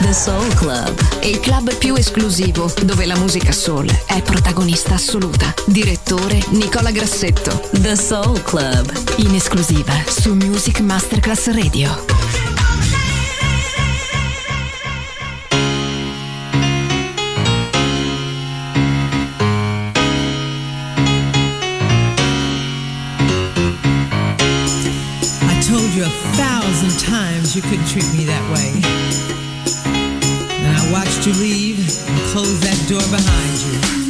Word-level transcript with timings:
The 0.00 0.12
Soul 0.12 0.54
Club, 0.54 0.94
il 1.22 1.40
club 1.40 1.74
più 1.76 1.94
esclusivo 1.94 2.72
dove 2.84 3.06
la 3.06 3.16
musica 3.16 3.50
soul 3.50 3.88
è 4.06 4.20
protagonista 4.22 4.94
assoluta. 4.94 5.52
Direttore 5.66 6.40
Nicola 6.50 6.90
Grassetto. 6.90 7.68
The 7.80 7.96
Soul 7.96 8.42
Club, 8.42 8.92
in 9.16 9.34
esclusiva 9.34 9.92
su 10.06 10.34
Music 10.34 10.80
Masterclass 10.80 11.46
Radio. 11.50 12.04
I 25.42 25.60
told 25.66 25.92
you 25.94 26.04
a 26.04 26.10
thousand 26.36 26.98
times 27.00 27.54
you 27.54 27.62
couldn't 27.62 27.88
treat 27.88 28.06
me 28.12 28.24
that 28.24 28.42
way. 28.52 29.05
You 31.26 31.32
leave 31.32 31.80
and 32.08 32.20
close 32.30 32.60
that 32.60 32.86
door 32.88 33.02
behind 33.10 33.96
you. 34.00 34.05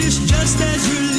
it's 0.00 0.18
just 0.18 0.60
as 0.60 0.88
you 0.88 1.13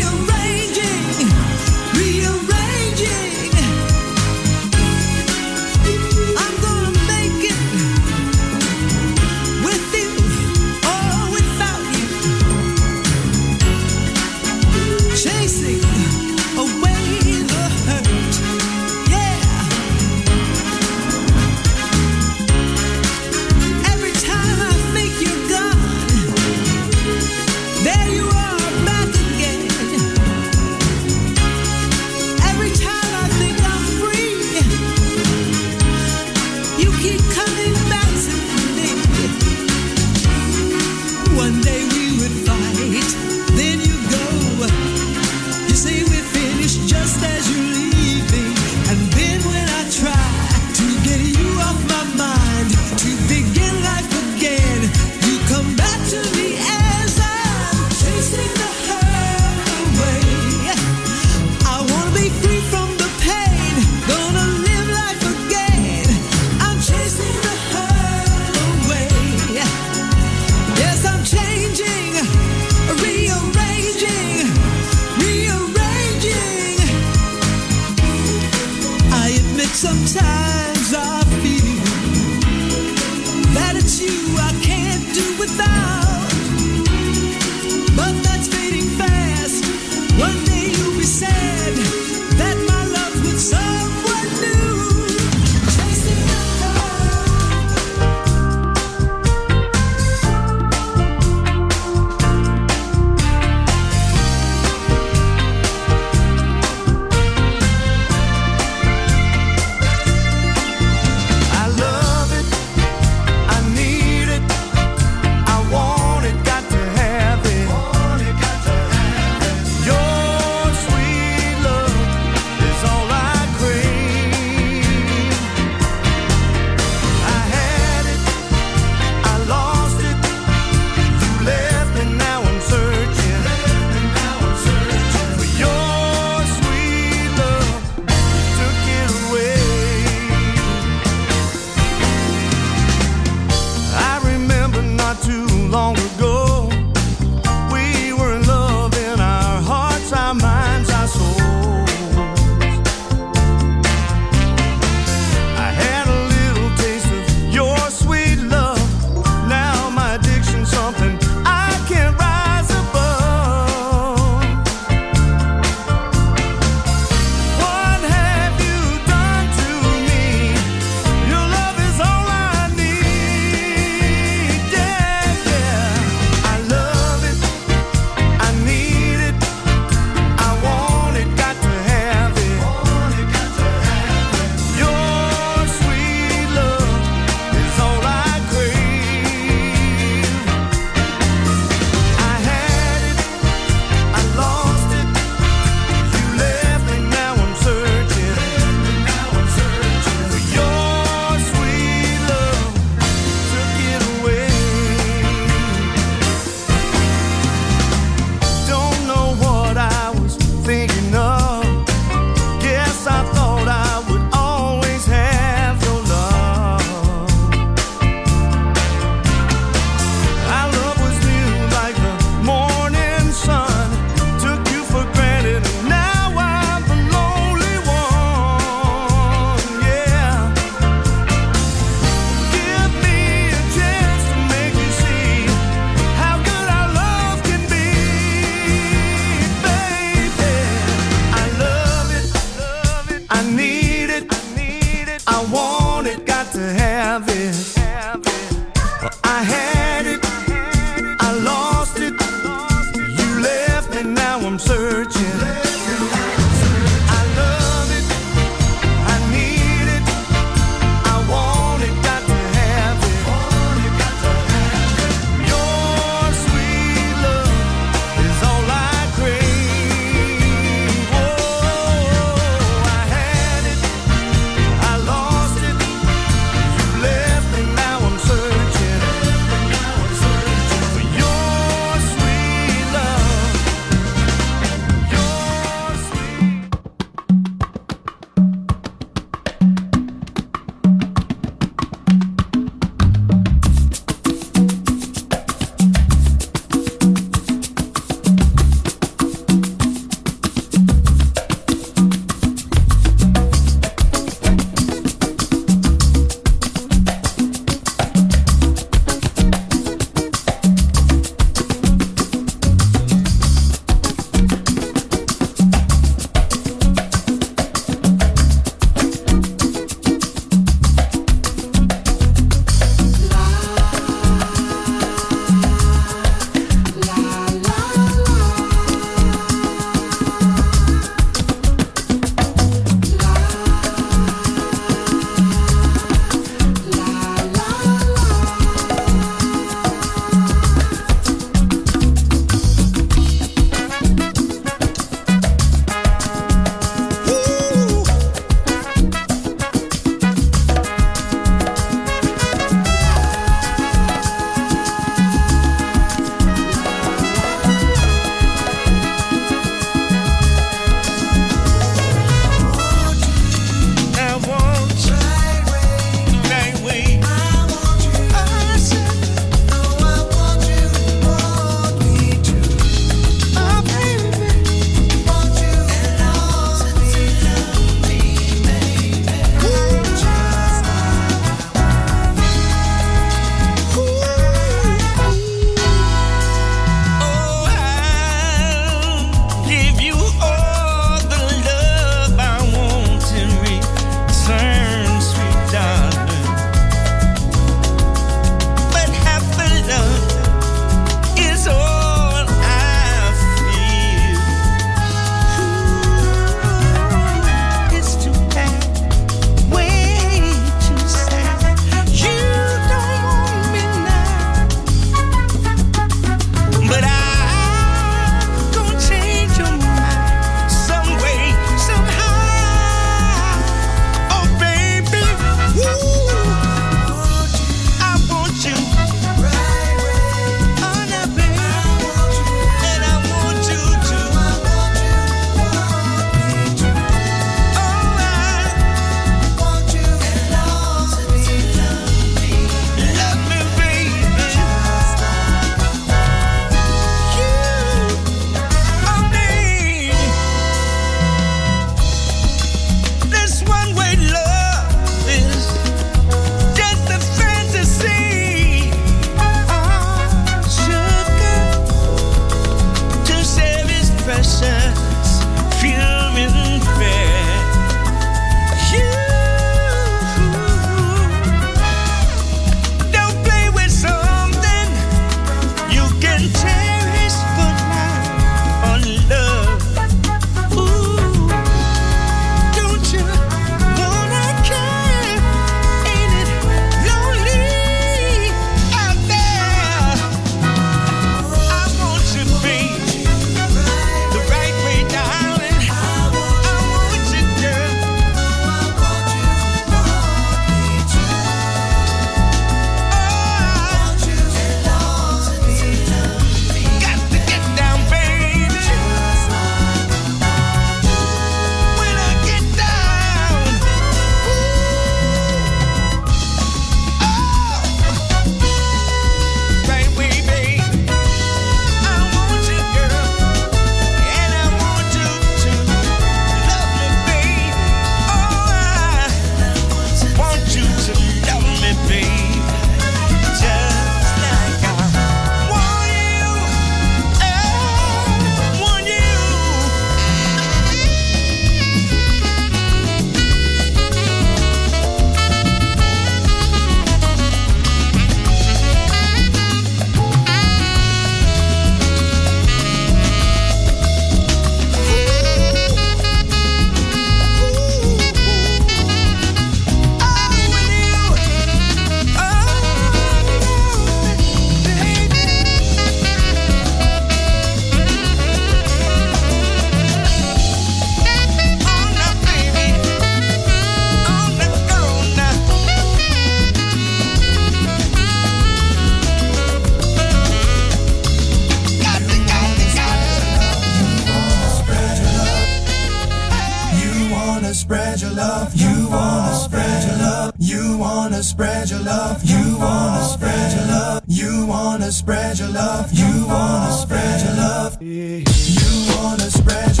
love. 595.73 596.11
You 596.11 596.47
wanna 596.47 596.91
spread 596.91 597.41
your 597.43 597.55
love. 597.55 597.97
You 598.01 599.15
wanna 599.15 599.49
spread 599.49 600.00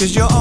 cause 0.00 0.16
you're 0.16 0.39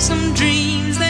some 0.00 0.32
dreams 0.32 1.09